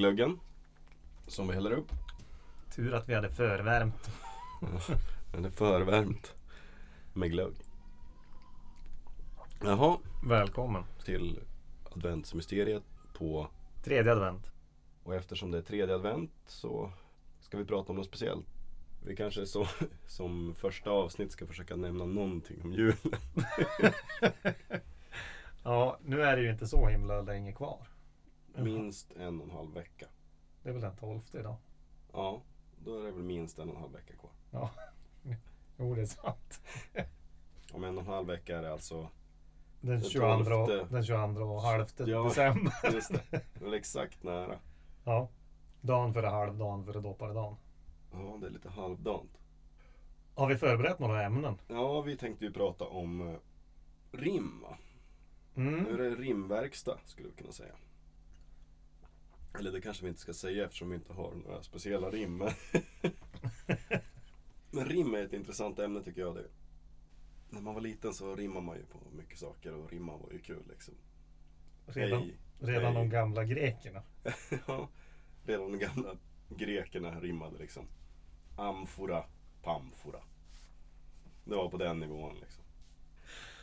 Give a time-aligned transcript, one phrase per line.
[0.00, 0.40] julglöggen.
[1.26, 1.92] Som vi häller upp.
[2.74, 4.10] Tur att vi hade förvärmt.
[5.32, 6.34] Den är förvärmt.
[7.12, 7.54] Med glögg.
[9.62, 10.84] Jaha, Välkommen.
[11.04, 11.40] till
[11.92, 12.82] adventsmysteriet
[13.18, 13.48] på...
[13.84, 14.52] Tredje advent.
[15.02, 16.92] Och eftersom det är tredje advent så
[17.40, 18.46] ska vi prata om något speciellt.
[19.06, 19.66] Vi kanske så,
[20.06, 22.96] som första avsnitt ska försöka nämna någonting om julen.
[25.62, 27.89] Ja, nu är det ju inte så himla länge kvar.
[28.54, 30.06] Minst en och en halv vecka.
[30.62, 31.56] Det är väl den tolfte idag.
[32.12, 32.42] Ja,
[32.84, 34.30] då är det väl minst en och en halv vecka kvar.
[34.50, 34.70] Ja,
[35.78, 36.60] jo det är sant.
[37.72, 39.08] Om en och en halv vecka är det alltså
[39.80, 40.86] Den Den 22, tolfte.
[40.90, 42.22] den 22 och halvte Ja.
[42.24, 42.72] december.
[42.92, 44.58] Just det, väl exakt nära.
[45.04, 45.28] Ja.
[45.80, 47.56] Dagen före halvdagen före dopparedagen.
[48.12, 49.30] Ja, det är lite halvdant.
[50.34, 51.58] Har vi förberett några ämnen?
[51.68, 53.34] Ja, vi tänkte ju prata om eh,
[54.12, 54.76] rim va?
[55.54, 55.96] Nu är Mm.
[55.96, 57.74] det rimverkstad skulle vi kunna säga.
[59.58, 62.38] Eller det kanske vi inte ska säga eftersom vi inte har några speciella rim.
[64.70, 66.34] Men, rim är ett intressant ämne tycker jag.
[66.34, 66.48] Det.
[67.50, 70.38] När man var liten så rimmade man ju på mycket saker och rimma var ju
[70.38, 70.94] kul liksom.
[71.86, 72.94] Redan, Hej, redan hej.
[72.94, 74.02] de gamla grekerna.
[74.66, 74.88] Ja,
[75.44, 76.16] redan de gamla
[76.48, 77.86] grekerna rimmade liksom.
[78.56, 79.24] Amfora,
[79.62, 80.20] pamfora.
[81.44, 82.64] Det var på den nivån liksom.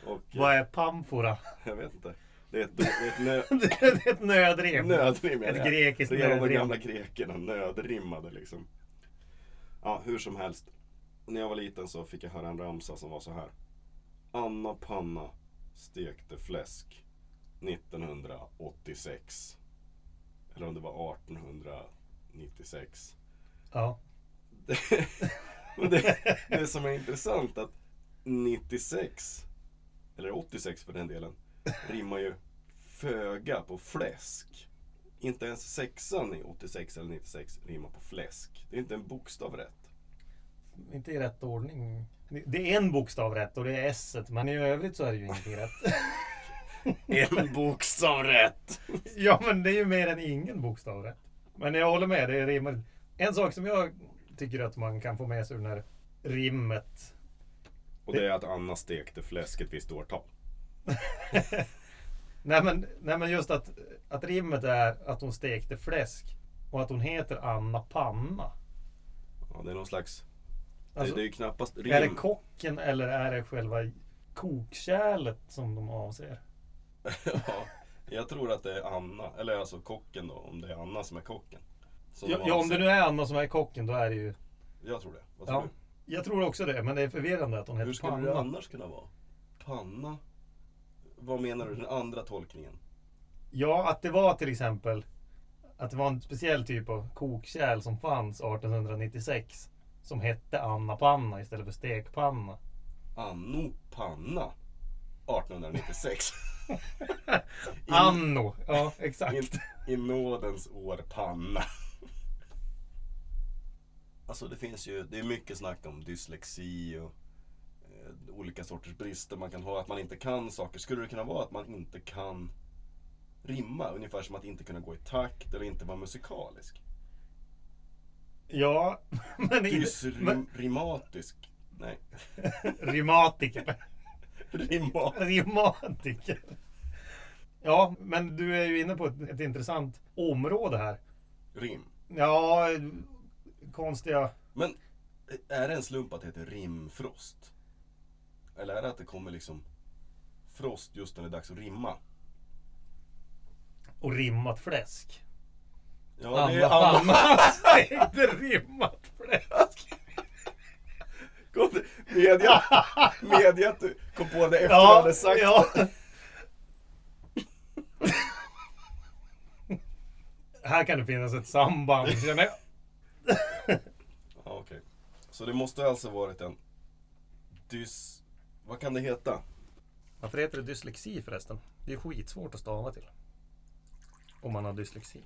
[0.06, 1.38] Och Vad är pamfora?
[1.64, 2.14] jag vet inte.
[2.50, 4.88] Det är ett, det är ett nö, det är ett nödrim.
[4.88, 5.42] nödrim.
[5.42, 6.58] Ett grekiskt Redan de nödrim.
[6.58, 8.66] gamla grekerna nödrimmade liksom.
[9.82, 10.70] Ja, hur som helst.
[11.26, 13.48] När jag var liten så fick jag höra en ramsa som var så här.
[14.32, 15.30] Anna Panna
[15.76, 17.04] stekte fläsk
[17.60, 19.58] 1986.
[20.56, 23.16] Eller om det var 1896.
[23.72, 23.98] Ja.
[25.76, 26.16] Men det,
[26.50, 27.70] det som är intressant att
[28.24, 29.44] 96,
[30.16, 31.32] eller 86 för den delen,
[31.88, 32.34] rimmar ju
[32.84, 34.68] föga på fläsk.
[35.20, 38.66] Inte ens sexan i 86 eller 96 rimmar på fläsk.
[38.70, 39.94] Det är inte en bokstav rätt.
[40.92, 42.06] Inte i rätt ordning.
[42.46, 45.18] Det är en bokstav rätt och det är s men i övrigt så är det
[45.18, 45.70] ju ingenting rätt.
[47.06, 48.80] En bokstav rätt!
[49.16, 51.18] ja, men det är ju mer än ingen bokstav rätt.
[51.56, 52.82] Men jag håller med, det rimmar.
[53.16, 53.90] En sak som jag
[54.36, 55.84] tycker att man kan få med sig ur den här
[56.22, 57.14] rimmet.
[58.04, 60.22] Och det är att Anna stekte fläsk ett visst årtal.
[62.42, 63.70] Nej men, nej, men just att,
[64.08, 66.36] att rimmet är att hon stekte fläsk
[66.70, 68.52] och att hon heter Anna Panna.
[69.54, 70.24] Ja, det är någon slags...
[70.94, 71.92] Alltså, det, det är ju knappast rim.
[71.92, 73.76] Är det kocken eller är det själva
[74.34, 76.40] kokkärlet som de avser?
[77.24, 77.66] ja,
[78.10, 81.16] jag tror att det är Anna, eller alltså kocken då, om det är Anna som
[81.16, 81.60] är kocken.
[82.12, 84.34] Som Ja, ja, om det nu är Anna som är kocken då är det ju...
[84.82, 85.22] Jag tror det.
[85.38, 85.68] Vad tror Ja,
[86.06, 87.84] jag tror också det, men det är förvirrande att hon du?
[87.84, 88.26] Hur heter skulle Panna.
[88.26, 89.08] det annars kunna vara?
[89.64, 90.16] Panna?
[91.20, 92.72] Vad menar du, den andra tolkningen?
[93.50, 95.04] Ja, att det var till exempel
[95.76, 99.70] att det var en speciell typ av kokkärl som fanns 1896
[100.02, 102.58] som hette Anna Panna istället för stekpanna.
[103.16, 104.52] Anno Panna
[105.26, 106.24] 1896.
[106.68, 106.74] I-
[107.88, 109.58] Anno, ja I, exakt.
[109.88, 111.60] I nådens år Panna.
[114.26, 117.14] Alltså det finns ju, det är mycket snack om dyslexi och
[118.30, 119.80] olika sorters brister man kan ha.
[119.80, 120.78] Att man inte kan saker.
[120.78, 122.50] Skulle det kunna vara att man inte kan
[123.42, 123.88] rimma?
[123.88, 126.82] Ungefär som att inte kunna gå i takt eller inte vara musikalisk.
[128.48, 129.00] Ja,
[129.38, 131.36] men, Dysrimatisk.
[131.78, 131.98] Nej.
[132.80, 133.76] Rimatiker.
[134.50, 135.12] Rimma.
[135.16, 136.40] Rimatiker.
[137.62, 141.00] Ja, men du är ju inne på ett, ett intressant område här.
[141.54, 141.84] Rim.
[142.08, 142.68] Ja,
[143.72, 144.30] konstiga...
[144.52, 144.74] Men
[145.48, 147.52] är det en slump att det heter rimfrost?
[148.58, 149.64] Eller är det att det kommer liksom
[150.54, 151.96] frost just när det är dags att rimma?
[154.00, 155.24] Och rimmat fläsk.
[156.20, 159.94] Ja, det är Anna stekte rimmat fläsk.
[162.08, 162.62] Medge,
[163.20, 165.66] medge att du kom på det efter Ja, hade sagt ja.
[170.62, 172.54] Här kan det finnas ett samband känner jag.
[174.44, 174.80] Ja, okej.
[175.30, 176.56] Så det måste alltså varit en
[177.68, 178.22] dys...
[178.68, 179.42] Vad kan det heta?
[180.20, 181.58] Varför heter det dyslexi förresten?
[181.86, 183.06] Det är skitsvårt att stava till.
[184.40, 185.20] Om man har dyslexi.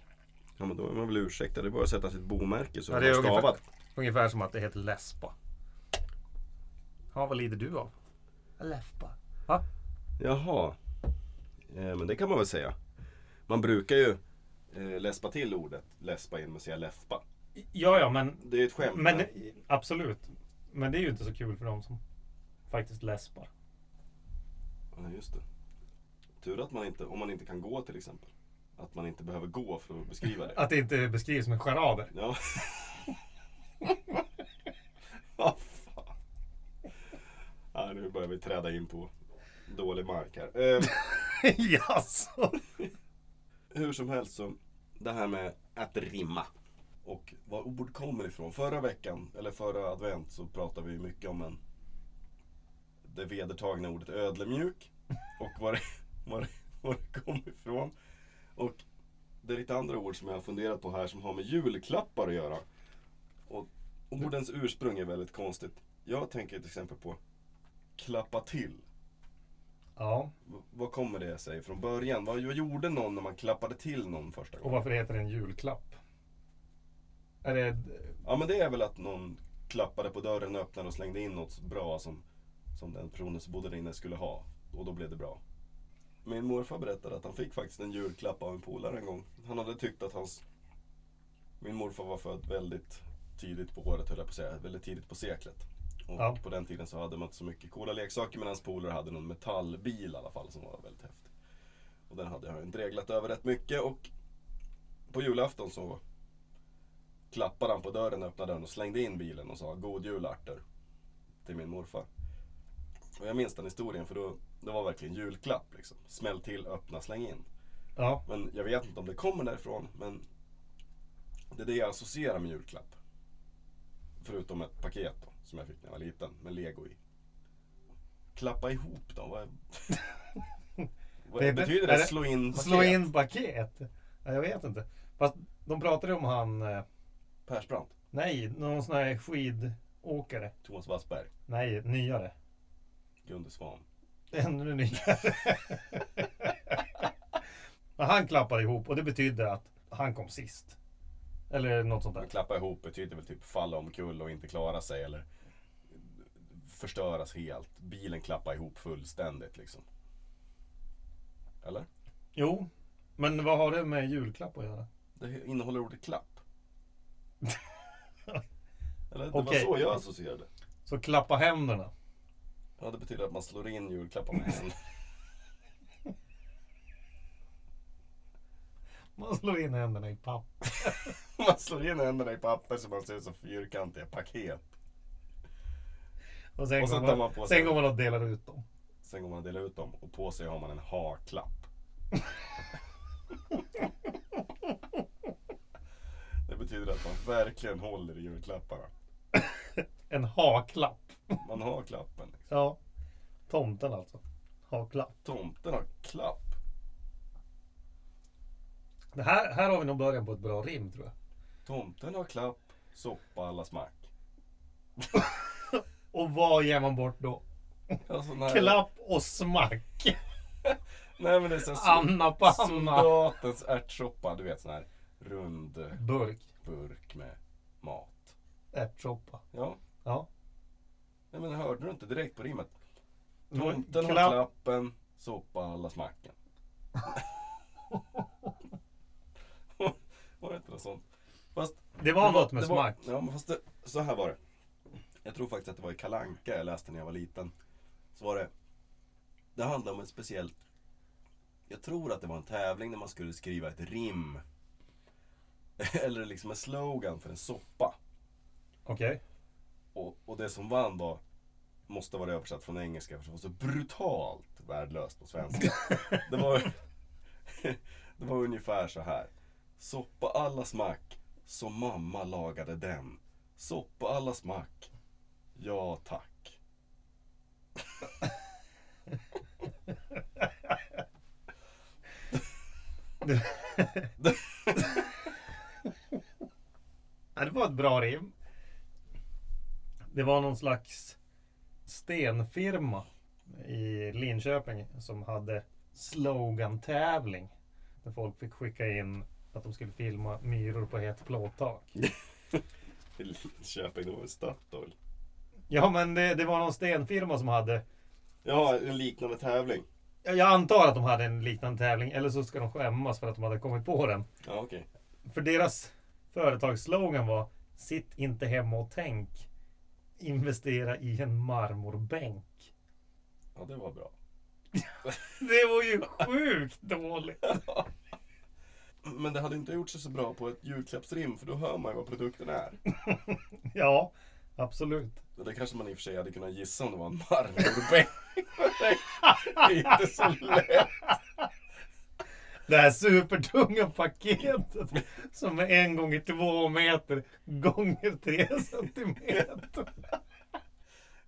[0.59, 1.63] Ja men då är man väl ursäktad.
[1.63, 3.63] Det är bara att sätta sitt bomärke så Ja, det är man ungefär- stavat.
[3.95, 5.35] Ungefär som att det heter läspa.
[7.15, 7.91] Ja, vad lider du av?
[8.61, 9.11] Läspa.
[9.47, 9.63] Va?
[10.21, 10.75] Jaha.
[11.77, 12.75] Eh, men det kan man väl säga.
[13.47, 14.17] Man brukar ju
[14.77, 17.23] eh, läspa till ordet läspa genom att säga läfpa.
[17.73, 18.97] Ja, ja, men, Det är ett skämt.
[18.97, 19.23] men
[19.67, 20.19] absolut.
[20.73, 21.99] Men det är ju inte så kul för dem som
[22.73, 23.49] faktiskt läspar.
[24.97, 25.41] Ja, just det.
[26.45, 28.29] Tur att man inte, om man inte kan gå till exempel.
[28.77, 30.55] att man inte behöver gå för att beskriva det.
[30.57, 32.11] Att det inte beskrivs som en charader.
[32.15, 32.37] Ja.
[35.37, 36.17] Vad fan.
[37.73, 39.09] Ja, nu börjar vi träda in på
[39.77, 40.61] dålig mark här.
[40.61, 40.83] Eh,
[41.73, 42.53] Jaså?
[43.75, 44.53] hur som helst så,
[44.99, 46.47] det här med att rimma.
[47.05, 48.53] Och var ord kommer ifrån.
[48.53, 51.59] Förra veckan, eller förra advent, så pratade vi mycket om en,
[53.15, 54.93] det vedertagna ordet ödlemjuk.
[55.41, 55.81] Och var det,
[56.31, 56.49] var det,
[56.83, 57.91] var det kom ifrån.
[58.57, 58.85] Och
[59.43, 62.29] det är lite andra ord som jag har funderat på här som har med julklappar
[62.29, 62.59] att göra.
[63.49, 63.67] Och
[64.09, 65.83] ordens ursprung är väldigt konstigt.
[66.05, 67.17] Jag tänker till exempel på
[67.97, 68.73] klappa till.
[69.97, 70.31] Ja.
[70.47, 72.25] V- Vad kommer det sig från början?
[72.25, 74.75] Vad, gjorde någon när man klappade till någon första Och gången?
[74.77, 75.95] varför heter det en julklapp?
[77.45, 77.77] Är det...
[78.27, 79.39] Ja men det är väl att någon
[79.69, 82.23] klappade på dörren, öppnade och slängde in något bra som,
[82.79, 84.45] som den personen som bodde där inne skulle ha.
[84.77, 85.41] Och då blev det bra.
[86.25, 89.25] Min morfar berättade att han fick faktiskt en julklapp av en polare en gång.
[89.47, 90.43] Han hade tyckt att hans...
[91.61, 93.01] Min morfar var född väldigt
[93.41, 94.57] tidigt på året höll jag på att säga.
[94.59, 95.57] Väldigt tidigt på seklet.
[96.09, 96.37] Och Ja.
[96.43, 99.11] på den tiden så hade man inte så mycket coola leksaker men hans polare hade
[99.11, 101.33] någon metallbil i alla fall som var väldigt häftig.
[102.09, 104.11] Och den hade han dreglat över rätt mycket och
[105.13, 105.99] på julafton så
[107.31, 110.63] klappade han på dörren, öppnade den och slängde in bilen och sa God jul Arthur
[111.47, 112.05] till min morfar.
[113.21, 115.97] Och jag minns den historien för då, det var verkligen julklapp liksom.
[116.07, 117.45] Smäll till, öppna, släng in.
[117.97, 118.25] Ja.
[118.29, 120.21] Men jag vet inte om det kommer därifrån men
[121.57, 122.97] det är det jag associerar med julklapp.
[124.25, 126.97] Förutom ett paket då, som jag fick när jag var liten med lego i.
[128.35, 129.27] Klappa ihop då?
[129.27, 129.49] Vad,
[131.25, 132.65] vad Det betyder det- Slå in paket?
[132.65, 133.73] Slå in paket?
[134.25, 134.87] Ja, jag vet inte.
[135.19, 135.35] Fast
[135.65, 136.63] de pratade om han...
[136.63, 136.83] eh,
[137.47, 137.91] Persbrandt?
[138.11, 140.51] Nej, någon sån här skidåkare.
[140.63, 141.27] Thomas Wassberg?
[141.47, 142.33] Nej, nyare.
[143.27, 143.79] Gunde Svan?
[144.31, 145.35] Ännu nyare.
[147.97, 150.77] Men han klappade ihop och det betydde att han kom sist.
[151.51, 152.21] Eller något sånt där.
[152.21, 155.25] Men klappa ihop betyder väl typ falla omkull och inte klara sig eller
[156.69, 157.79] förstöras helt.
[157.79, 159.83] Bilen klappar ihop fullständigt liksom.
[161.67, 161.85] Eller?
[162.33, 162.69] Jo,
[163.17, 164.87] men vad har det med julklapp att göra?
[165.15, 166.41] Det innehåller ordet klapp.
[169.11, 169.65] Eller det Okej.
[169.67, 170.45] var så jag associerade.
[170.85, 171.91] Så klappa händerna.
[172.83, 174.75] Ja, det betyder att man slår in julklappar med händerna.
[179.15, 180.45] Man slår in händerna i papp.
[181.39, 184.61] Man slår in händerna i papper så man ser ut som fyrkantiga paket.
[186.57, 188.47] Och sen, Och så går, man, man på sig- sen går man och delar ut
[188.47, 188.63] dem.
[189.03, 191.67] Sen går man och delar ut dem och på sig har man en ha-klapp.
[196.49, 198.85] Det betyder att man verkligen håller i julklapparna.
[200.09, 201.13] En ha-klapp.
[201.49, 202.37] Man har klappen.
[202.53, 202.77] Ja.
[203.51, 204.19] Tomten alltså.
[204.71, 205.15] Ha-klapp.
[205.25, 206.43] Tomten har klapp.
[209.13, 211.13] Det här, här har vi nog början på ett bra rim tror jag.
[211.67, 212.59] Tomten har klapp,
[212.95, 214.11] soppa alla smack.
[216.13, 217.43] Och vad ger man bort då?
[218.09, 220.05] Sån här- Klapp och smack.
[221.19, 222.55] Nej men det är så Anna på Anna.
[222.69, 224.35] soldatens ärtsoppa.
[224.35, 224.87] Du vet sån här
[225.19, 226.39] rund Burk.
[226.65, 227.35] burk med
[227.81, 228.35] mat.
[228.73, 229.39] Ärtsoppa.
[229.53, 230.27] Ja, Ja.
[231.33, 232.69] Nej, men hörde du inte direkt på rimmet?
[233.51, 234.33] Mm, Tomten har klapp.
[234.33, 236.33] klappen, soppa alla smacken.
[240.41, 241.03] var det inte något sånt?
[241.55, 242.97] Fast Det var något med det var- smack.
[243.07, 244.37] Ja, men fast det, så här var det.
[245.23, 247.53] Jag tror faktiskt att det var i Kalanka jag läste när jag var liten.
[248.15, 248.49] Så var det,
[249.55, 250.55] det handlade om ett speciellt,
[251.69, 254.39] jag tror att det var en tävling där man skulle skriva ett rim.
[256.03, 257.95] Eller liksom en slogan för en soppa.
[258.85, 259.21] Okej.
[259.93, 261.19] Och, och det som vann var,
[261.87, 265.73] måste vara översatt från engelska för det var så brutalt värdelöst på svenska.
[266.31, 266.75] Det var,
[268.17, 269.27] det var ungefär så här.
[269.79, 273.19] Soppa alla smack, som mamma lagade den.
[273.57, 274.91] Soppa alla smack,
[275.55, 276.61] ja tack.
[287.35, 288.33] Det var ett bra rim.
[290.15, 291.19] Det var någon slags
[291.85, 293.05] stenfirma
[293.67, 297.49] i Linköping som hade slogan-tävling.
[298.03, 301.83] Där folk fick skicka in att de skulle filma myror på ett plåttak.
[303.17, 304.95] Linköping, det var väl Statoil.
[305.69, 307.83] Ja men det, det var någon stenfirma som hade
[308.43, 309.83] Ja, en liknande tävling.
[310.23, 313.35] Jag antar att de hade en liknande tävling eller så ska de skämmas för att
[313.35, 314.25] de hade kommit på den.
[314.47, 314.87] Ja, okej.
[315.35, 315.93] För deras
[316.33, 319.29] företagsslogan var Sitt inte hemma och tänk.
[320.23, 322.75] Investera i en marmorbänk.
[323.55, 324.11] Ja, det var bra.
[325.41, 327.45] Det var ju sjukt dåligt.
[329.03, 331.93] Men det hade inte gjort sig så bra på ett julklappsrim för då hör man
[331.93, 332.73] ju vad produkten är.
[333.75, 334.13] Ja,
[334.57, 335.13] absolut.
[335.37, 338.09] Det kanske man i och för sig hade kunnat gissa om det var en marmorbänk.
[339.69, 340.89] det är inte så lätt.
[342.73, 349.93] Det här supertunga paketet som är en gånger två meter gånger tre centimeter.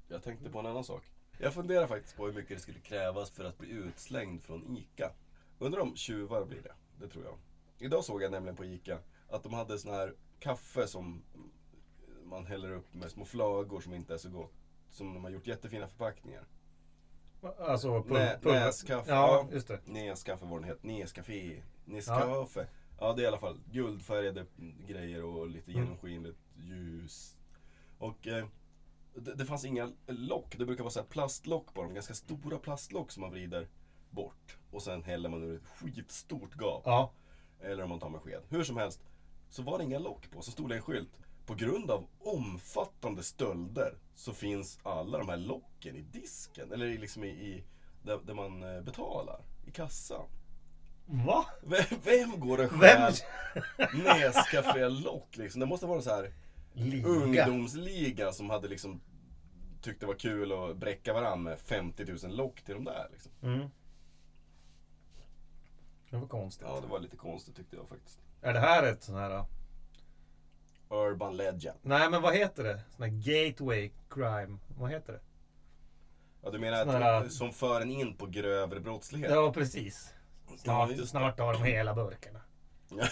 [0.08, 1.04] Jag tänkte på en annan sak.
[1.38, 5.10] Jag funderar faktiskt på hur mycket det skulle krävas för att bli utslängd från ICA.
[5.58, 6.72] Undrar om tjuvar blir det.
[7.00, 7.38] Det tror jag.
[7.78, 8.98] Idag såg jag nämligen på ICA
[9.28, 11.22] att de hade sån här kaffe som
[12.24, 14.54] man häller upp med små flagor som inte är så gott.
[14.90, 16.44] Som de har gjort jättefina förpackningar.
[17.58, 19.10] Alltså, pul- Nä, Näskaffe.
[19.10, 19.80] Ja, just det.
[19.86, 20.86] Näskaffe var den heter.
[20.88, 21.62] Nescafé.
[21.84, 22.66] Nescafé.
[23.00, 23.12] Ja.
[23.12, 24.46] det är i alla fall guldfärgade
[24.88, 25.82] grejer och lite Mm.
[25.84, 27.36] genomskinligt ljus.
[27.98, 28.46] Och eh,
[29.14, 30.54] det, det fanns inga lock.
[30.58, 31.94] Det brukar vara så plastlock på dem.
[31.94, 33.68] Ganska stora plastlock som man vrider
[34.10, 34.58] bort.
[34.70, 36.82] Och sen häller man ur ett skitstort gap.
[36.84, 37.12] Ja,
[37.60, 38.42] Eller om man tar med sked.
[38.48, 39.00] Hur som helst.
[39.48, 40.42] Så var det inga lock på.
[40.42, 41.20] Så stod det en skylt.
[41.46, 46.72] På grund av omfattande stölder så finns alla de här locken i disken.
[46.72, 47.64] Eller i- liksom i, i
[48.02, 49.40] där, där man eh, betalar.
[49.66, 50.26] I kassan.
[51.06, 51.44] va?
[51.62, 53.12] Vem, vem går och stjäl
[54.04, 55.60] Nescafé-lock liksom?
[55.60, 56.32] Det måste vara så här
[56.72, 57.06] Liga.
[57.08, 59.00] ungdomsliga som hade liksom
[59.82, 63.08] tyckt det var kul att bräcka varandra med 50 000 lock till de där.
[63.12, 63.32] Liksom.
[63.42, 63.68] Mm.
[66.10, 66.66] Det var konstigt.
[66.70, 68.18] Ja, det var lite konstigt tyckte jag faktiskt.
[68.42, 69.44] Är det här ett sån här...
[70.94, 71.78] Urban Legend.
[71.82, 72.80] Nej, men vad heter det?
[72.96, 74.58] Sån här gateway crime.
[74.78, 75.20] Vad heter det?
[76.42, 79.30] Ja, du menar här- att som för en in på grövre brottslighet?
[79.30, 80.14] Ja, precis.
[80.48, 81.06] Ja, Snart, det.
[81.06, 82.40] snart har de hela burkarna.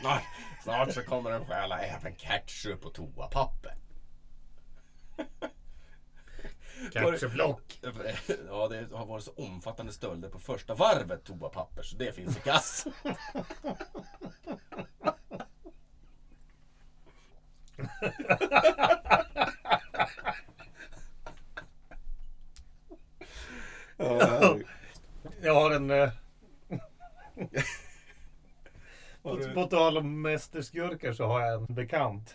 [0.00, 0.22] snart,
[0.62, 3.74] snart så kommer de stjäla även ketchup och toapapper.
[6.92, 7.80] Ketchuplock.
[8.48, 12.40] Ja, det har varit så omfattande stölder på första varvet toapapper så det finns i
[12.40, 12.92] kassan.
[23.96, 24.56] Ja,
[25.42, 25.90] Jag har en...
[25.90, 26.10] Eh,
[29.22, 32.34] på, på tal om mästerskurkar så har jag en bekant.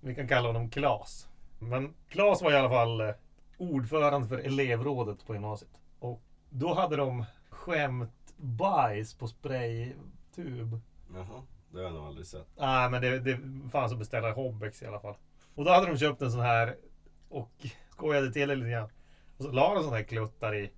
[0.00, 1.28] Vi kan kalla honom Klas.
[1.58, 3.14] Men Klas var i alla fall eh,
[3.58, 5.80] ordförande för elevrådet på gymnasiet.
[5.98, 10.80] Och då hade de skämt bajs på spraytub.
[11.14, 11.42] Jaha,
[11.74, 12.46] det har jag nog aldrig sett.
[12.56, 13.38] Nej, men det, det
[13.70, 15.14] fanns att beställa i Hobbex i alla fall.
[15.54, 16.76] Och då hade de köpt en sån här
[17.28, 18.90] och skojade till det lite grann.
[19.36, 20.72] Och så la de sån här kluttar i,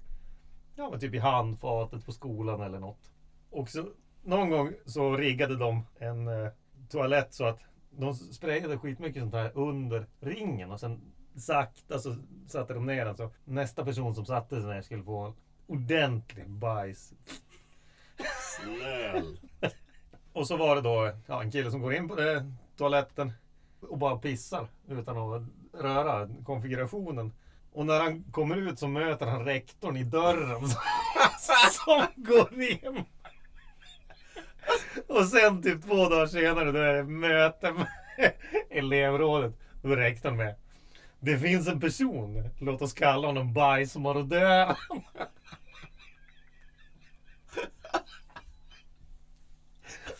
[0.75, 3.11] ja men typ i handfatet på skolan eller något.
[3.50, 3.88] Och så
[4.23, 6.50] någon gång så riggade de en eh,
[6.88, 7.59] toalett så att
[7.91, 13.17] de sprayade skitmycket sånt här under ringen och sen sakta så satte de ner den
[13.17, 15.35] så nästa person som satte sig ner skulle få
[15.67, 17.12] ordentlig bajs
[18.41, 19.38] Snäll.
[20.37, 23.33] Och så var det då ja, en kille som går in på det, toaletten
[23.81, 25.43] och bara pissar utan att
[25.83, 27.33] röra konfigurationen.
[27.73, 30.69] Och när han kommer ut så möter han rektorn i dörren
[31.73, 33.05] som går in.
[35.07, 38.33] Och sen typ två dagar senare då är det möte med
[38.71, 39.52] elevrådet.
[39.83, 40.55] Då är rektorn med.
[41.21, 44.76] Det finns en person, låt oss kalla honom bajsmarodören.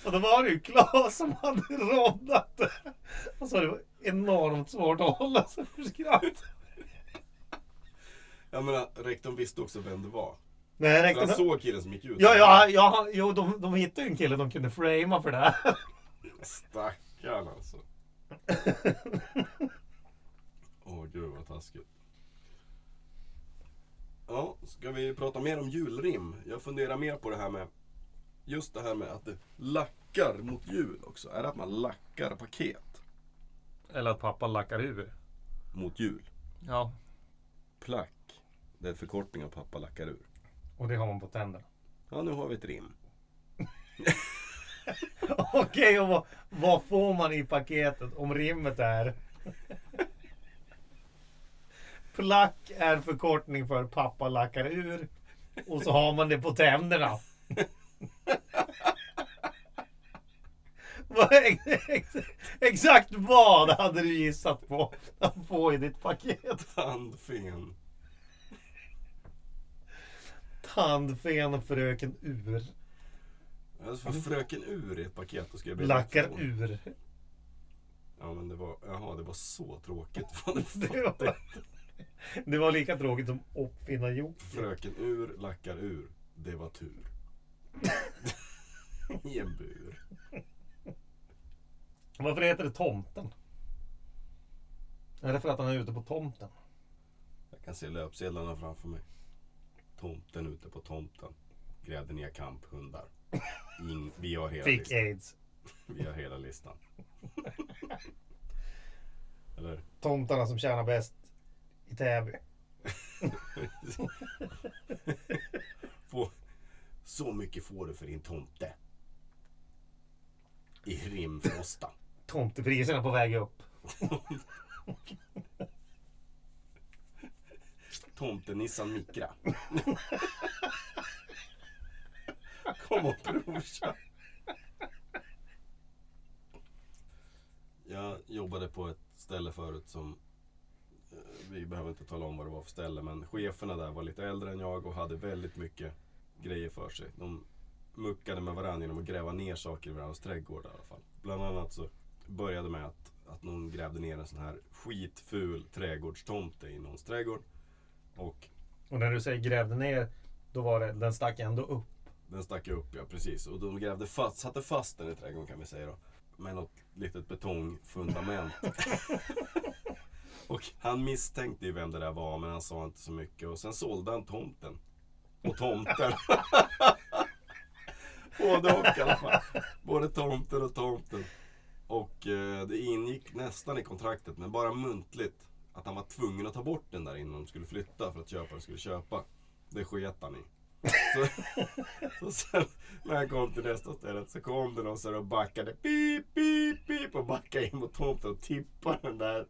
[0.06, 2.70] Och då var det ju Klas som hade roddat det.
[3.38, 6.44] Och så det var enormt svårt att hålla sig för skratt.
[8.50, 10.34] Jag menar, rektorn visste också vem det var.
[10.76, 11.28] Nej, rektorn...
[11.28, 12.16] han såg killen som gick ut.
[12.20, 15.36] Ja, ja, ja, jo, de, de hittade ju en kille de kunde framea för det
[15.36, 15.54] här.
[16.42, 17.76] Stackarn alltså.
[20.84, 21.88] Åh gud vad taskigt.
[24.28, 26.34] Ja, ska vi prata mer om julrim?
[26.46, 27.66] Jag funderar mer på det här med
[28.48, 31.28] Just det här med att det lackar mot jul också.
[31.30, 33.02] Är det att man lackar paket
[33.94, 35.12] Eller att pappa lackar ur.
[35.74, 36.22] mot jul?
[36.66, 36.92] Ja,
[37.80, 38.40] Plack.
[38.78, 40.26] Det är en förkortning av pappa lackar ur.
[40.78, 41.64] och det har man på tänderna.
[42.10, 42.92] Ja, nu har vi ett rim.
[45.52, 49.14] Okej, och vad, vad får man i paketet om rimmet är?
[52.14, 55.08] Plack är förkortning för pappa lackar ur.
[55.66, 57.18] Och så har man det på tänderna.
[62.61, 66.75] Exakt vad hade du gissat på att få i ditt paket?
[66.75, 67.75] Tandfen.
[70.75, 72.62] Tandfen fröken ur.
[73.87, 75.49] Alltså för fröken ur i ett paket.
[75.52, 76.78] Då ska jag be Lackar ur.
[78.20, 80.26] Ja men det var, jaha det var så tråkigt.
[80.32, 81.37] Fan, Det var,
[82.44, 84.44] det var lika tråkigt som uppfinna Jocke.
[84.44, 86.08] Fröken ur lackar ur.
[86.35, 87.06] Det var tur.
[89.25, 90.06] I en bur.
[92.18, 93.35] Varför heter det tomten?
[95.20, 96.49] Är det för att han är ute på tomten?
[97.50, 99.00] Jag kan se löpsedlarna framför mig.
[100.00, 101.35] Tomten ute på tomten.
[101.82, 103.08] Grävde ner kamphundar.
[103.80, 104.99] In, vi har hela Fick listan.
[104.99, 105.37] aids.
[105.87, 106.76] Vi har hela listan.
[109.56, 109.80] Eller?
[110.00, 111.14] Tomtarna som tjänar bäst
[111.88, 112.32] i Täby.
[116.06, 116.30] Få,
[117.04, 118.75] så mycket får du för din tomte.
[120.85, 121.90] I Rimfrosta.
[122.26, 123.62] Tomtepriserna på väg upp.
[128.16, 129.35] Tomtenissan Mikra.
[132.88, 133.97] Kom och provkör.
[137.85, 140.16] Jag jobbade på ett ställe förut som
[141.12, 141.18] eh,
[141.50, 144.25] vi behöver inte tala om vad det var för ställe men cheferna där var lite
[144.25, 145.95] äldre än jag och hade väldigt mycket
[146.42, 147.06] grejer för sig.
[147.16, 147.45] De
[147.95, 151.02] muckade med varandra genom att gräva ner saker i varandras trädgårdar i alla fall.
[151.23, 151.88] Bland annat så
[152.28, 157.42] började med att, att någon grävde ner en sån här skitful trädgårdstomte i någons trädgård.
[158.14, 158.49] Och
[158.88, 160.09] Och när du säger grävde ner,
[160.52, 161.87] då var det, den stack ändå upp.
[162.28, 163.47] den stack upp, ja precis.
[163.47, 165.97] Och de grävde fast, satte fast den i trädgården kan vi säga då.
[166.37, 168.52] Med något litet betongfundament.
[170.47, 173.49] och han misstänkte ju vem det där var men han sa inte så mycket.
[173.49, 174.78] Och sen sålde han tomten.
[175.42, 176.12] Och tomten.
[178.38, 179.40] Både och i alla fall.
[179.83, 181.25] Både tomten och tomten.
[181.86, 185.46] Och eh, det ingick nästan i kontraktet men bara muntligt.
[185.72, 188.28] Att han var tvungen att ta bort den där innan de skulle flytta för att
[188.28, 189.25] köparen skulle köpa.
[189.70, 190.42] Det sket han i.
[191.14, 191.26] Så,
[192.20, 192.64] så sen
[193.04, 196.34] när han kom till nästa stället så kom det någon så här och backade pip,
[196.34, 199.46] pip, pip och backade in mot tomten och tippade den där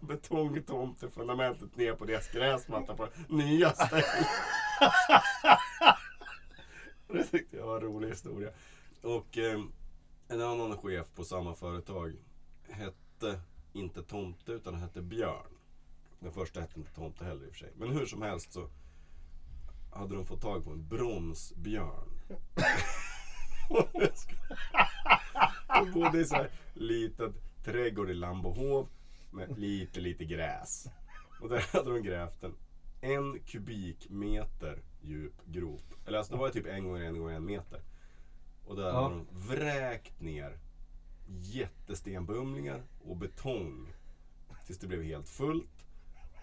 [0.06, 4.04] betongtomtefundamentet ner på deras gräsmatta på nya stället.
[7.08, 8.50] Det tyckte jag var en rolig historia.
[9.02, 9.60] Och eh,
[10.34, 12.16] en annan chef på samma företag
[12.68, 13.40] hette
[13.72, 15.58] inte Tomte utan hette Björn.
[16.20, 17.72] Den första hette inte Tomte heller i och för sig.
[17.76, 18.68] Men hur som helst så
[19.92, 22.08] hade de fått tag på en bronsbjörn.
[25.68, 28.88] De bodde i så här litet trädgård i Lambohov
[29.30, 30.86] med lite, lite gräs.
[31.40, 32.54] Och där hade de grävt en
[33.04, 35.94] en kubikmeter djup grop.
[36.06, 37.80] Eller alltså det var typ en gånger en gånger en meter.
[38.66, 39.02] Och där Ja.
[39.02, 40.58] hade de vräkt ner
[41.26, 43.92] jättestenbumlingar och betong.
[44.66, 45.86] Tills det blev helt fullt.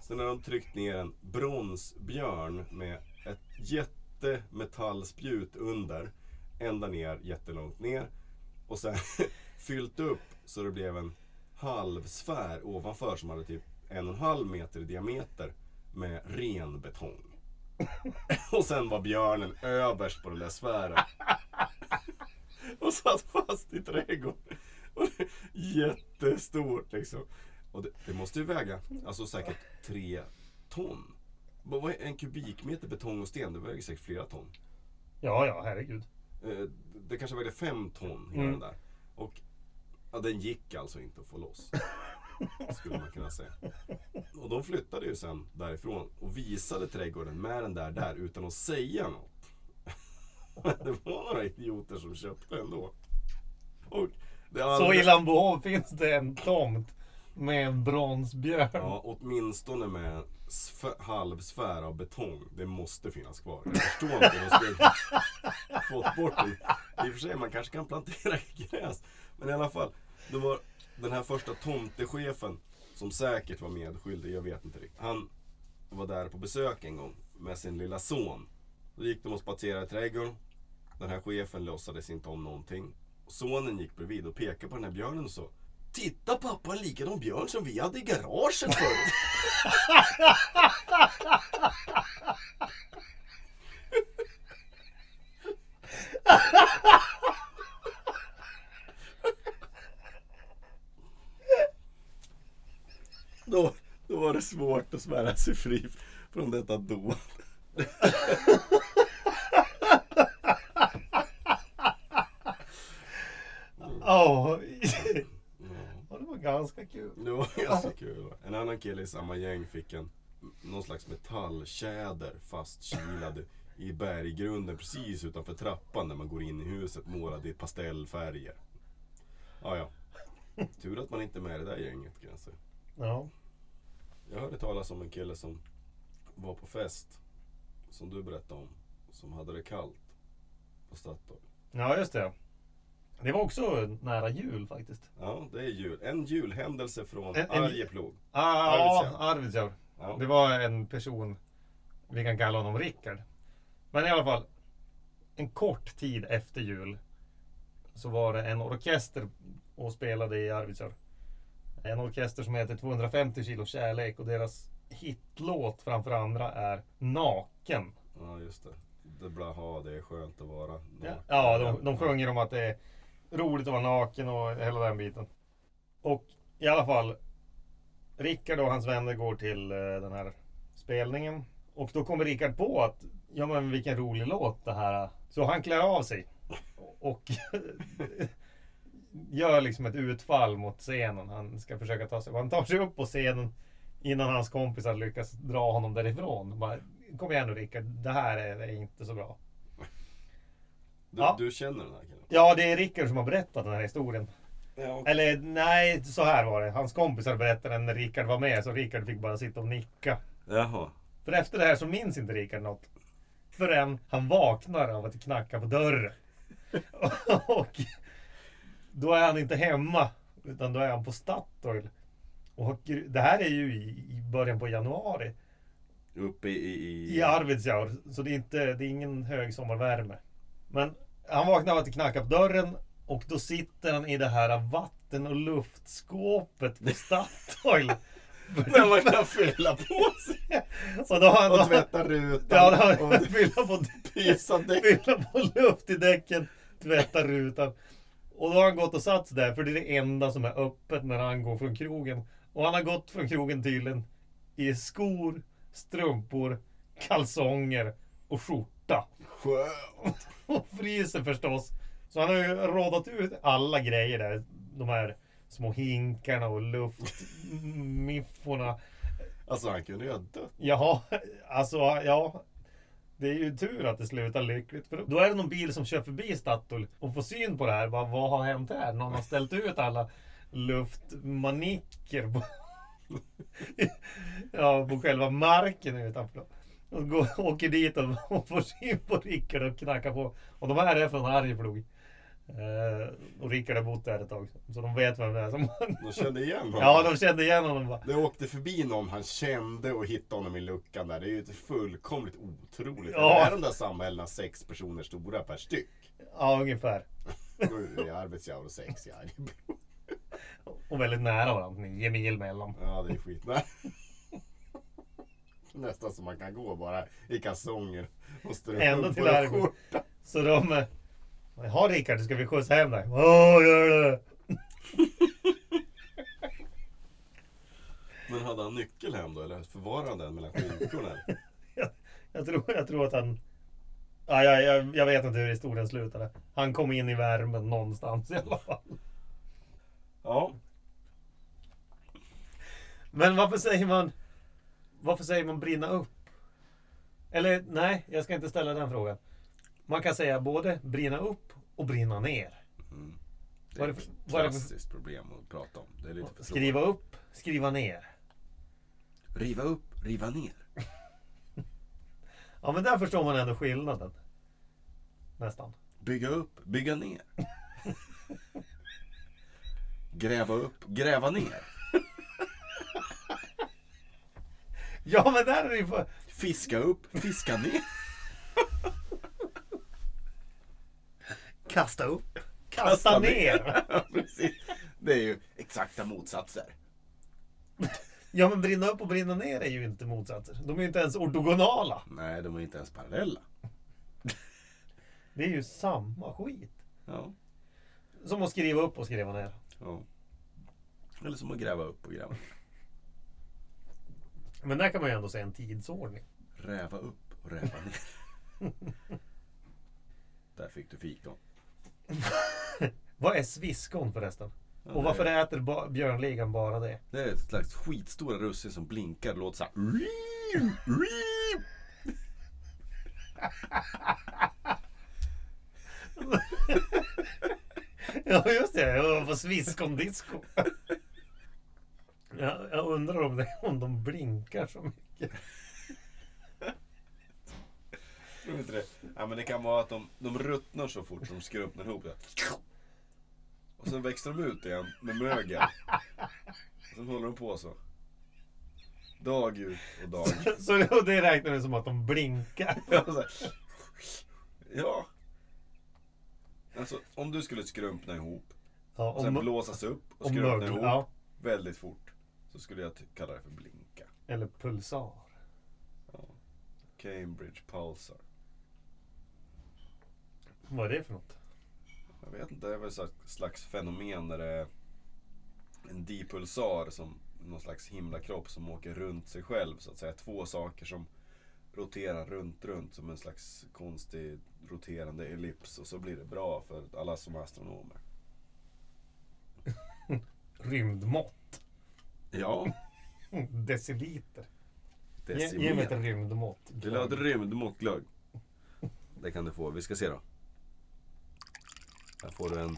[0.01, 6.11] Sen har de tryckt ner en bronsbjörn med ett jättemetallspjut under.
[6.59, 8.09] Ända ner, jättelångt ner.
[8.67, 8.95] Och sen
[9.57, 11.15] fyllt upp så det blev en
[11.55, 15.53] halvsfär ovanför som hade typ en och en halv meter i diameter
[15.93, 17.23] med ren betong.
[18.51, 20.97] Och sen var björnen överst på den där sfären.
[22.91, 24.57] Och satt fast i trädgården.
[24.93, 27.25] Och det, jättestort liksom.
[27.71, 30.21] Och det, det måste ju väga, alltså säkert tre
[30.69, 31.11] ton.
[31.63, 33.53] Vad en kubikmeter betong och sten?
[33.53, 34.45] Det väger säkert flera ton.
[35.21, 36.03] Ja, ja, herregud.
[36.43, 36.65] Eh,
[37.09, 38.51] Det kanske vägde fem ton hela Mm.
[38.51, 38.75] den där.
[39.15, 39.41] Och
[40.11, 41.71] ja, den gick alltså inte att få loss.
[42.79, 43.51] Skulle man kunna säga.
[44.41, 48.53] Och de flyttade ju sen därifrån och visade trädgården med den där där utan att
[48.53, 49.40] säga något.
[50.63, 52.91] Det var några idioter som köpte ändå.
[53.89, 54.07] Och
[54.49, 56.87] det Så andra- i Lambohov finns det en tomt
[57.33, 58.69] med en bronsbjörn.
[58.73, 62.43] Ja, åtminstone med en sf- halvsfär av betong.
[62.55, 63.61] Det måste finnas kvar.
[63.65, 64.91] Jag förstår inte hur de skulle
[65.91, 66.51] fått bort den.
[67.07, 69.03] I och för sig, man kanske kan plantera gräs.
[69.37, 69.91] Men i alla fall,
[70.31, 70.59] det var
[70.95, 72.59] den här första tomtechefen
[72.95, 75.01] som säkert var medskyldig, jag vet inte riktigt.
[75.01, 75.29] Han
[75.89, 78.47] var där på besök en gång med sin lilla son.
[79.01, 80.35] Då gick de och spatserade i trädgården.
[80.99, 82.93] Den här chefen låtsades inte om någonting.
[83.27, 85.49] Sonen gick bredvid och pekade på den här björnen och sa
[85.91, 89.13] Titta pappa, en likadan björn som vi hade i garaget förut.
[103.45, 103.73] Då,
[104.07, 105.85] då var det svårt att svära sig fri
[106.31, 107.15] från detta dåd.
[113.99, 114.59] Ja,
[116.09, 116.17] Ja.
[116.19, 117.11] Det var ganska kul.
[117.25, 118.33] Det var ganska kul.
[118.43, 120.09] En annan kille i samma gäng fick en
[120.61, 123.45] någon slags metalltjäder fastkilad
[123.77, 128.53] i berggrunden precis utanför trappan när man går in i huset målad i pastellfärger.
[129.61, 129.89] Ja, ja.
[130.81, 132.55] Tur att man inte är med i det där gänget kan jag säga.
[132.97, 133.27] Ja.
[134.31, 135.61] Jag hörde talas om en kille som
[136.35, 137.19] var på fest.
[137.91, 138.67] Som du berättade om.
[139.11, 139.95] Som hade det kallt
[140.89, 141.39] på Statoil.
[141.71, 142.31] Ja, just det.
[143.21, 143.61] Det var också
[144.01, 145.11] nära jul faktiskt.
[145.19, 145.99] Ja, det är jul.
[146.03, 148.13] En julhändelse från En- en- Arjeplog.
[148.31, 148.41] Ah,
[148.77, 149.31] ja, Arvidsjaur.
[149.31, 149.73] Arvidsjaur.
[149.99, 150.15] Ja.
[150.19, 151.37] Det var en person,
[152.09, 153.21] vi kan kalla honom Rickard.
[153.91, 154.43] Men i alla fall,
[155.35, 156.97] en kort tid efter jul
[157.95, 159.29] så var det en orkester
[159.75, 160.93] och spelade i Arvidsjaur.
[161.83, 167.91] En orkester som heter 250 kilo kärlek och deras hitlåt framför andra är Naken.
[168.19, 168.69] ja, just det.
[169.03, 171.23] Det bla ha, det är skönt att vara Ja, naken.
[171.27, 172.77] ja de, de sjunger om att det är
[173.31, 175.25] roligt att vara naken och hela den biten.
[176.01, 176.25] Och
[176.59, 177.15] i alla fall,
[178.17, 180.33] Rickard och hans vänner går till eh, den här
[180.75, 181.45] spelningen.
[181.73, 185.09] Och då kommer Rickard på att, ja men vilken rolig låt det här är.
[185.29, 186.25] Så han klär av sig.
[186.99, 187.21] Och
[189.31, 191.29] gör liksom ett utfall mot scenen.
[191.29, 193.53] Han ska försöka ta sig, han tar sig upp på scenen
[194.01, 196.59] innan hans kompisar lyckas dra honom därifrån.
[196.59, 196.77] Bara,
[197.17, 199.37] Kom igen nu Rickard, det här är, inte så bra.
[201.09, 201.35] Du, Ja.
[201.39, 202.23] du känner den här killen?
[202.29, 204.27] Ja, det är Rickard som har berättat den här historien.
[204.75, 205.03] Ja.
[205.05, 206.71] Eller nej, så här var det.
[206.71, 210.17] Hans kompisar berättade när Rickard var med, så Rickard fick bara sitta och nicka.
[210.45, 210.89] Jaha.
[211.25, 212.89] För efter det här så minns inte Rickard något.
[213.49, 216.13] Förrän han vaknar av att det knackar på dörren.
[217.47, 217.81] och
[218.91, 220.09] då är han inte hemma,
[220.43, 221.89] utan då är han på Statoil.
[222.61, 225.31] Och det här är ju i början på januari
[226.15, 226.51] Uppe i...
[226.51, 227.95] i, i Arvidsjaur.
[228.11, 230.15] Så det är, inte, det är ingen hög sommarvärme.
[230.67, 230.93] Men
[231.29, 234.57] han vaknar av att det knackar på dörren och då sitter han i det här
[234.71, 237.91] vatten och luftskåpet på Statoil.
[238.55, 240.61] När man kan fylla på sig.
[241.09, 241.51] och då har han...
[241.51, 242.47] Och tvätta rutan.
[242.49, 246.47] Ja, då och fylla på, fylla på luft i däcken,
[246.83, 247.73] tvätta rutan.
[248.37, 250.65] Och då har han gått och satt där, för det är det enda som är
[250.65, 252.23] öppet när han går från krogen.
[252.53, 254.03] Och han har gått från krogen tydligen
[254.55, 255.41] i skor,
[255.73, 256.59] strumpor,
[257.07, 257.93] kalsonger
[258.27, 259.07] och skjorta.
[259.27, 260.27] Skönt.
[260.45, 261.71] Och fryser förstås.
[262.09, 264.43] Så han har ju rådat ut alla grejer där.
[264.77, 265.15] De här
[265.47, 268.79] små hinkarna och luftmifforna.
[269.47, 270.51] Alltså han kunde ju ha dött.
[270.57, 271.01] Jaha,
[271.49, 272.43] alltså ja.
[273.17, 274.87] Det är ju tur att det slutar lyckligt.
[274.87, 277.71] För då är det någon bil som kör förbi Statoil och får syn på det
[277.71, 277.87] här.
[277.87, 278.93] Bara, vad har hänt här?
[278.93, 280.09] Någon har ställt ut alla
[280.51, 282.43] luftmanicker på,
[284.51, 286.45] ja, på själva marken utanför.
[286.89, 288.03] Och går, åker dit och,
[288.37, 290.35] och får syn på Rickard och knackar på.
[290.59, 291.83] Och de här är från Arjeplog.
[292.47, 294.47] Eh, och Rickard har bott där ett tag.
[294.73, 295.67] Så de vet vem det är som...
[296.03, 296.79] De kände igen honom.
[296.79, 298.01] ja, de kände igen honom bara.
[298.05, 301.19] Det åkte förbi någon han kände och hittade honom i luckan där.
[301.19, 303.13] Det är ju fullkomligt otroligt.
[303.13, 303.45] Ja.
[303.45, 305.89] Är de där samhällena sex personer stora per styck?
[306.33, 307.05] Ja, ungefär.
[307.69, 309.77] Sju i Arvidsjaur och sex i Arjeplog.
[310.89, 311.81] Och väldigt nära varandra.
[311.81, 312.73] Nio mil mellan.
[312.81, 313.61] Ja, det är skitnära.
[315.73, 318.07] Nästan som man kan gå bara i kalsonger
[318.43, 320.03] och strumpor Ända till skjorta.
[320.23, 320.85] Så de...
[321.55, 323.07] Jaha Rickard, ska vi skjutsa hem dig?
[323.11, 324.19] Åh, gör det!
[328.29, 331.17] Men hade han nyckel hem då eller förvarade han den mellan skinkorna?
[332.33, 333.39] Jag tror, jag tror att han...
[334.27, 336.29] Ja, jag, jag, jag vet inte hur historien slutade.
[336.55, 338.97] Han kom in i värmen någonstans i alla fall.
[340.23, 340.53] Ja,
[343.11, 344.11] Men varför säger man...
[345.01, 346.29] Varför säger man brinna upp?
[347.31, 349.17] Eller nej, jag ska inte ställa den frågan.
[349.85, 352.63] Man kan säga både brinna upp och brinna ner.
[352.91, 353.13] mm.
[353.75, 355.87] det är ett klassiskt problem att prata om.
[356.03, 358.07] Det är lite för Skriva upp, skriva ner.
[359.35, 360.53] Riva upp, riva ner.
[362.63, 364.11] Ja, men där förstår man ändå skillnaden.
[365.37, 365.73] Nästan.
[365.99, 367.21] Bygga upp, bygga ner.
[370.21, 371.61] Gräva upp, gräva ner.
[375.03, 376.05] Ja, men där är det ju för...
[376.27, 377.81] Fiska upp, fiska ner.
[381.67, 383.83] Kasta upp, kasta ner.
[383.89, 384.51] Ja, Precis.
[384.99, 386.65] Det är ju exakta motsatser.
[388.31, 390.57] Ja, men brinna upp och brinna ner är ju inte motsatser.
[390.65, 392.01] De är ju inte ens ortogonala.
[392.07, 393.41] Nej, de är inte ens parallella.
[395.33, 396.71] Det är ju samma skit.
[397.05, 397.33] Ja,
[398.25, 399.51] Som att skriva upp och skriva ner.
[399.79, 400.01] ja.
[401.25, 402.35] Eller som att gräva upp och gräva.
[404.63, 406.23] Men där kan man ju ändå säga en tidsordning.
[406.55, 407.67] Räva upp och räva
[408.59, 408.71] ner.
[410.55, 411.37] Där fick du fikon.
[413.17, 414.51] Vad är sviskon förresten?
[414.83, 416.99] Ja, Och varför är- äter ba- björnligan bara det?
[417.11, 419.71] Det är ett slags skitstora russin som blinkar och låter såhär.
[428.25, 430.41] Ja just det, jag var på sviskondisco.
[432.39, 435.31] Ja, jag undrar om, det, om de blinkar så mycket.
[438.43, 438.85] Tror inte det?
[439.15, 442.05] Ja, men det kan vara att de, de ruttnar så fort som de skrumpnar ihop.
[443.77, 445.61] Och sen växer de ut igen med mögel.
[446.77, 447.73] Och sen håller de på så.
[449.19, 450.27] Dag ut och dag.
[450.59, 452.81] Så det, det räknar du som att de blinkar.
[452.89, 453.27] Ja, så här.
[454.73, 455.05] ja.
[456.77, 458.53] Alltså om du skulle skrumpna ihop
[458.95, 461.07] Ja, och sen blåsas upp och skrumpna ihop Ja,
[461.41, 462.11] väldigt fort.
[462.51, 464.03] Så skulle jag kalla det för blinka.
[464.27, 465.11] eller pulsar.
[467.01, 468.17] Cambridge Pulsar.
[470.61, 471.37] Vad är det för något?
[472.23, 474.67] Jag vet inte, det är väl ett slags fenomen där det är
[475.89, 480.13] en dipulsar som någon slags himlakropp som åker runt sig själv så att säga.
[480.13, 481.05] Två saker som
[481.73, 486.83] roterar runt, runt som en slags konstig roterande ellips och så blir det bra för
[486.97, 487.97] alla som är astronomer.
[490.57, 491.40] Rymdmått.
[492.31, 492.73] Ja,
[493.49, 494.47] Deciliter.
[495.27, 496.71] Ge, ge mig ett rymdmått.
[496.71, 498.03] Vill du ha ett rymdmått glögg?
[499.21, 499.69] Det kan du få.
[499.69, 500.21] Vi ska se då.
[502.23, 502.77] Här får du en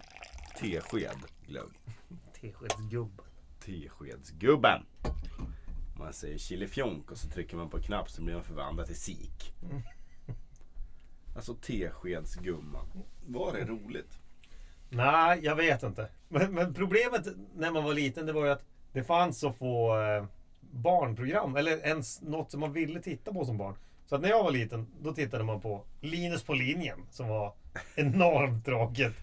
[0.59, 1.71] tesked glögg.
[2.33, 3.25] Teskedsgubben.
[3.59, 4.85] Teskedsgubben.
[5.99, 8.99] Man säger chilifjonk och så trycker man på en knapp så blir man förvandlad till
[8.99, 9.53] sik.
[11.35, 12.85] Alltså teskedsgumman.
[13.25, 14.19] Var det roligt?
[14.89, 16.09] Nej, jag vet inte.
[16.29, 20.01] Men, men problemet när man var liten det var ju att det fanns så få
[20.01, 20.25] eh,
[20.71, 21.56] barnprogram.
[21.56, 23.75] Eller ens något som man ville titta på som barn.
[24.06, 26.99] Så att när jag var liten, då tittade man på Linus på linjen.
[27.12, 27.53] Som var
[27.95, 29.13] enormt tråkigt.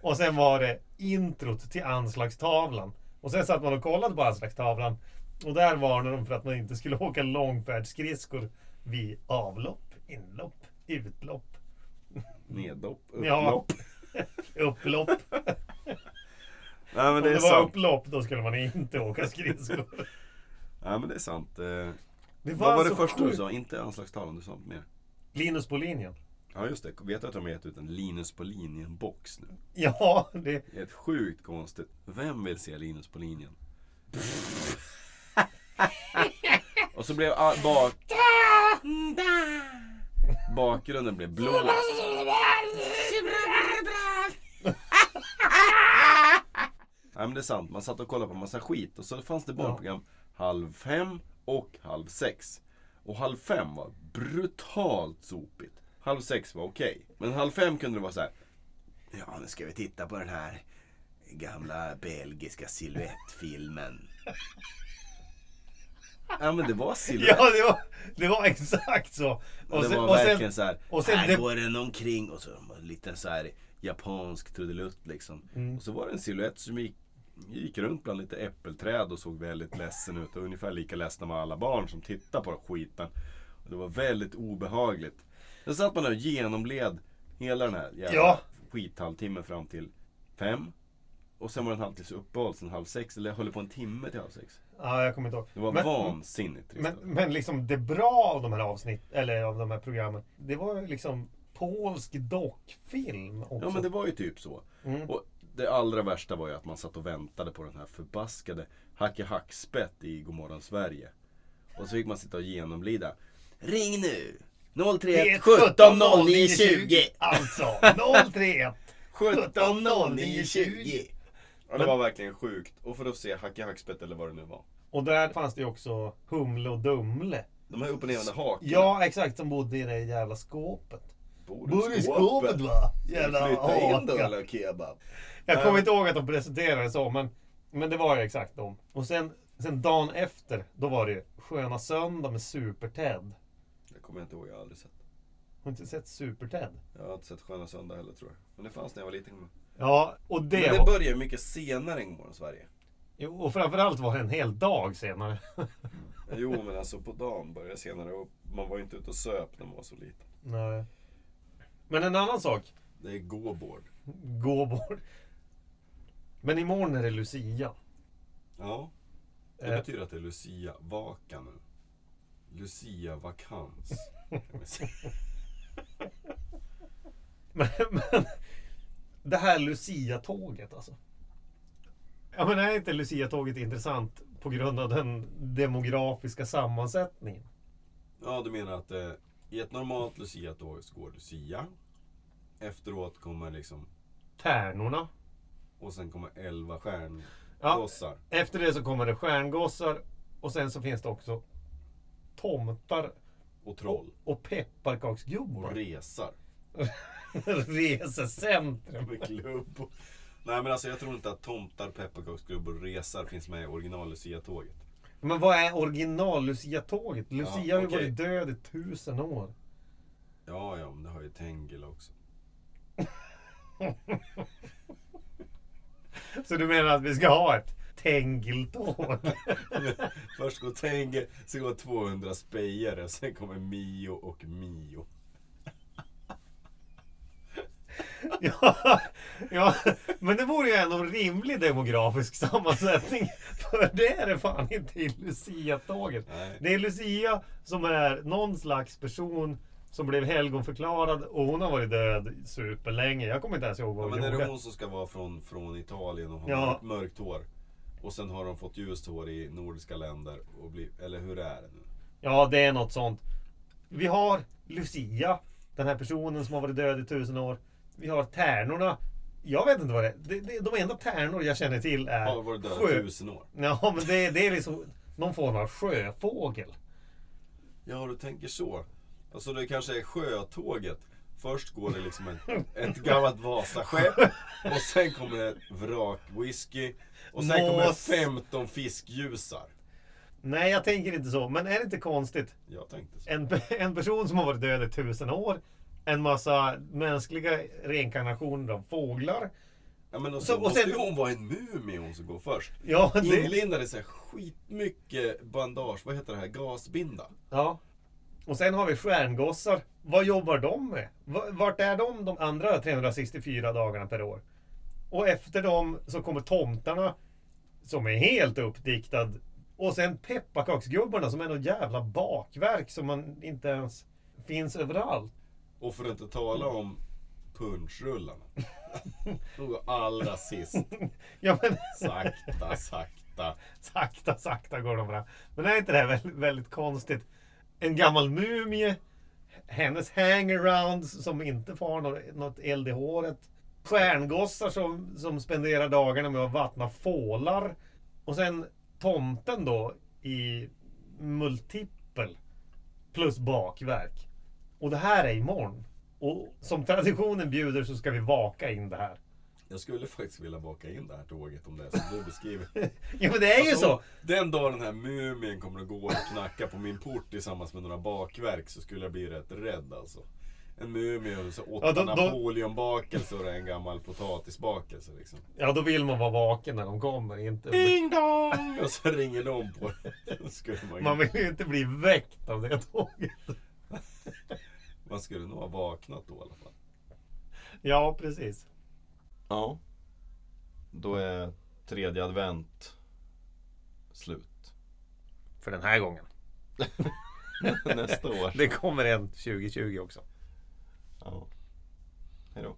[0.00, 2.92] Och sen var det introt till anslagstavlan.
[3.20, 4.98] Och sen satt man och kollade på anslagstavlan.
[5.46, 8.50] Och där varnade de för att man inte skulle åka långfärdsskridskor
[8.82, 11.56] vid avlopp, inlopp, utlopp,
[12.48, 13.64] Nedlopp, Ja.
[14.54, 15.10] upplopp.
[16.96, 17.68] Nej men Om det är det var sant.
[17.68, 19.86] upplopp då skulle man inte åka skridskor.
[20.84, 21.58] Nej men det är sant.
[21.58, 23.36] Eh, Det Vad var det så första du sjukt.
[23.36, 23.50] sa?
[23.50, 24.82] Inte anslagstavlan, du sa mer.
[25.32, 26.14] Linus på linjen.
[26.54, 29.40] Ja just det, vet du att de har gett ut en Linus på linjen box
[29.40, 29.46] nu?
[29.74, 30.40] Ja, det...
[30.40, 31.88] Det är ett sjukt konstigt.
[32.04, 33.50] Vem vill se Linus på linjen?
[36.94, 37.32] Och så blev
[37.62, 37.94] bak...
[40.56, 41.52] Bakgrunden blev blå.
[47.14, 49.44] Nej men det är sant, man satt och kollade på massa skit och så fanns
[49.44, 52.60] det barnprogram halv fem och halv sex.
[53.04, 55.80] Och halv fem var brutalt sopigt.
[56.00, 57.06] Halv sex var okej.
[57.18, 58.30] Men halv fem kunde det vara så här.
[59.10, 60.62] Ja, nu ska vi titta på den här
[61.30, 64.08] gamla belgiska siluettfilmen.
[66.40, 67.36] Ja men det var siluett.
[67.38, 67.80] Ja, det var,
[68.16, 69.42] det var exakt så.
[69.70, 70.78] Och det sen, var och verkligen sen, så här.
[70.90, 75.06] och sen här det- går den omkring och så en liten så här japansk trudelutt
[75.06, 75.48] liksom.
[75.54, 75.76] Mm.
[75.76, 76.96] Och så var det en siluett som gick,
[77.52, 80.36] gick runt bland lite äppelträd och såg väldigt ledsen ut.
[80.36, 83.06] Och ungefär lika ledsna var alla barn som tittade på skiten.
[83.64, 85.18] Och det var väldigt obehagligt.
[85.64, 86.98] Sen satt man där och genomled
[87.38, 88.40] hela den här jävla Ja.
[88.70, 89.88] skithalvtimmen fram till
[90.36, 90.72] fem.
[91.38, 93.16] Och sen var det en halvtids uppehåll sen halv sex.
[93.16, 94.60] Eller jag höll på en timme till halv sex.
[94.78, 95.46] ja, jag kommer inte ihåg.
[95.54, 96.72] Det var Men- vansinnigt.
[96.74, 100.56] Men, men liksom det bra av de här avsnitt, eller av de här programmen, det
[100.56, 103.58] var ju liksom polsk dockfilm också.
[103.62, 104.62] Ja men det var ju typ så.
[104.84, 105.10] Mm.
[105.10, 105.24] Och
[105.56, 109.24] det allra värsta var ju att man satt och väntade på den här förbaskade Hacke
[109.24, 111.08] Hackspett i Godmorgon Sverige.
[111.78, 113.14] Och så fick man sitta och genomlida.
[113.58, 114.38] Ring nu!
[115.00, 117.08] 031 17 09 20!
[117.18, 117.64] Alltså,
[118.32, 118.74] 031
[119.12, 121.06] 17 09 20!
[121.70, 122.74] Ja det var verkligen sjukt.
[122.82, 124.62] Och för att se Hacke Hackspett eller vad det nu var.
[124.90, 127.44] Och där fanns det ju också Humle och Dumle.
[127.68, 128.70] De här upp och nervända hakorna.
[128.72, 129.36] Ja, exakt.
[129.36, 131.15] Som bodde i det jävla skåpet.
[131.46, 132.92] Bor Bor i skåpet va?
[133.08, 134.24] Jävla Flytta in haka.
[134.24, 134.98] eller kebab.
[135.46, 137.28] Jag kommer inte ihåg att de presenterade det så, men,
[137.70, 138.76] men det var ju exakt dem.
[138.92, 143.32] Och sen, sen dagen efter, då var det ju Sköna Söndag med Super-Ted.
[143.94, 144.90] Det kommer jag inte ihåg, jag har aldrig sett.
[145.62, 146.70] Har du inte sett Super-Ted?
[146.98, 148.38] Jag har inte sett Sköna Söndag heller tror jag.
[148.56, 149.48] Men det fanns när jag var liten.
[149.76, 150.86] Ja, och det, Men det var...
[150.86, 152.66] började ju mycket senare än Godmorgon Sverige.
[153.16, 155.38] Jo, och framförallt var det en hel dag senare.
[156.36, 159.58] Jo, men alltså på dagen började senare och man var ju inte ute och söp
[159.58, 160.26] när man var så liten.
[160.42, 160.84] Nej.
[161.88, 162.72] Men en annan sak.
[163.02, 163.84] Det är gåbord.
[164.42, 164.98] Gå bort.
[166.40, 167.72] Men imorgon är det Lucia.
[168.58, 168.90] Ja.
[169.58, 169.76] Det Eh.
[169.76, 171.52] betyder att det är Lucia-vaka nu.
[172.60, 173.92] Lucia-vakans.
[177.52, 178.24] Men, men
[179.22, 180.96] det här Lucia-tåget alltså.
[182.36, 187.42] Ja men är inte Lucia-tåget intressant på grund av den demografiska sammansättningen?
[188.22, 189.10] ja, du menar att eh,
[189.50, 191.66] i ett normalt Lucia-tåg så går Lucia.
[192.60, 193.86] Efteråt kommer liksom,
[194.42, 195.08] Tärnorna.
[195.78, 198.16] och sen kommer elva Ja, stjärngossar.
[198.30, 200.02] efter det så kommer det stjärngossar
[200.40, 201.42] och sen så finns det också
[202.36, 203.12] tomtar
[203.64, 204.10] Och troll.
[204.24, 205.70] och Och pepparkaksgubbar.
[205.74, 206.32] resar.
[207.66, 209.04] Resecentrum.
[209.06, 209.80] Med klubb.
[210.44, 214.10] Nej men alltså jag tror inte att tomtar, pepparkaksgrubbor och resar finns med i original
[214.10, 214.85] Lucia-tåget.
[215.26, 217.32] Men vad är original Lucia-tåget?
[217.32, 217.98] Lucia Ja, har ju okej.
[217.98, 219.54] varit död i tusen år.
[220.46, 222.12] Ja, ja, men det har ju Tengil också.
[226.44, 228.96] Så du menar att vi ska ha ett Tengiltåg?
[230.38, 235.06] Först går Tengil, sen går 200 spejare, sen kommer Mio och Mio.
[238.40, 239.00] Ja,
[239.50, 239.74] ja,
[240.18, 243.28] men det vore ju ändå en rimlig demografisk sammansättning.
[243.60, 246.26] För det är det fan inte i Lucia-tåget.
[246.60, 249.58] Det är Lucia som är någon slags person
[249.90, 253.26] som blev helgonförklarad och hon har varit död superlänge.
[253.26, 254.44] Jag kommer inte ens ihåg vad Ja, hon men är gjorde.
[254.44, 256.66] det hon som ska vara från, från Italien och ha Ja.
[256.66, 257.40] mörkt, mörkt hår?
[258.02, 261.62] Och sen har de fått ljust hår i nordiska länder och bli, Eller hur är
[261.62, 261.80] det nu?
[262.20, 263.20] Ja, det är något sånt.
[263.88, 265.38] Vi har Lucia,
[265.76, 267.58] den här personen som har varit död i tusen år.
[267.96, 268.98] Vi har tärnorna.
[269.42, 270.14] Jag vet inte vad det är.
[270.16, 273.02] Det, det, de enda tärnor jag känner till är Har varit död i sjö...
[273.02, 273.46] tusen år.
[273.56, 274.84] Ja, men det, det är liksom
[275.16, 276.72] någon form av sjöfågel.
[277.84, 278.84] Ja, du tänker så.
[279.34, 280.98] Alltså det kanske är sjötåget.
[281.42, 284.18] Först går det liksom en, ett gammalt Vasaskepp
[284.64, 286.94] och sen kommer det vrakwhisky
[287.32, 288.06] och sen kommer det Nås.
[288.06, 289.66] 15 fiskljusar.
[290.42, 291.48] Nej, jag tänker inte så.
[291.48, 292.54] Men är det inte konstigt?
[292.66, 293.30] Jag tänkte så.
[293.30, 295.60] En, en person som har varit död i tusen år.
[296.08, 299.50] En massa mänskliga reinkarnationer av fåglar.
[300.10, 302.38] Ja, men och Så- och måste sen- ju hon vara en mumie hon som går
[302.38, 302.72] först.
[302.84, 307.26] Ja, det, Inlindad i så här skitmycket bandage, vad heter det här, gasbinda.
[307.50, 307.78] ja.
[308.46, 309.80] Och sen har vi stjärngossar.
[310.02, 311.08] Vad jobbar de med?
[311.52, 314.40] Vart är de de andra 364 dagarna per år?
[315.10, 317.14] Och efter dem så kommer tomtarna.
[317.84, 319.32] Som är helt uppdiktad.
[319.76, 324.04] Och sen pepparkaksgubbarna som är något jävla bakverk som man inte ens
[324.46, 325.32] finns överallt.
[325.80, 326.98] Och för att inte tala om
[327.54, 328.44] punschrullarna.
[329.56, 330.76] De går allra sist.
[331.40, 333.56] Ja men Sakta, sakta.
[333.80, 335.24] sakta, sakta går de fram.
[335.54, 337.22] Men är inte det här väldigt, väldigt konstigt?
[337.80, 338.96] En gammal mumie.
[339.66, 342.00] Hennes hangarounds som inte får
[342.32, 343.50] något eld i håret.
[343.84, 347.76] Stjärngossar som, som spenderar dagarna med att vattna fålar.
[348.24, 348.66] Och sen
[348.98, 350.68] tomten då i
[351.18, 352.36] multipel.
[353.12, 354.25] Plus bakverk.
[354.78, 355.84] Och det här är imorgon.
[356.18, 359.16] Och som traditionen bjuder så ska vi vaka in det här.
[359.68, 362.66] Jag skulle faktiskt vilja baka in det här tåget om det är som du beskriver.
[363.20, 364.02] Ja men det är ju Alltså, så.
[364.22, 367.82] Den dag den här mumien kommer att gå och knacka på min port tillsammans med
[367.82, 370.20] några bakverk så skulle jag bli rätt rädd alltså.
[370.80, 375.38] En mumie och så åtta Ja, då- då- napoleonbakelser och en gammal potatisbakelse liksom.
[375.56, 377.38] Ja då vill man vara vaken när de kommer.
[377.38, 378.78] Inte Ding dong!
[378.82, 379.92] Och så ringer de på.
[380.92, 383.30] Man, Man vill ju inte bli väckt av det tåget.
[385.10, 386.72] Man skulle nog ha vaknat då i alla fall.
[387.82, 388.66] Ja, precis.
[389.48, 389.78] Ja.
[390.90, 391.52] Då är
[391.86, 392.96] tredje advent
[394.12, 394.74] slut.
[395.60, 396.24] För den här gången.
[397.84, 398.52] Nästa år.
[398.58, 400.20] Det kommer en 2020 också.
[401.24, 401.46] Ja.
[402.54, 402.76] Hej då.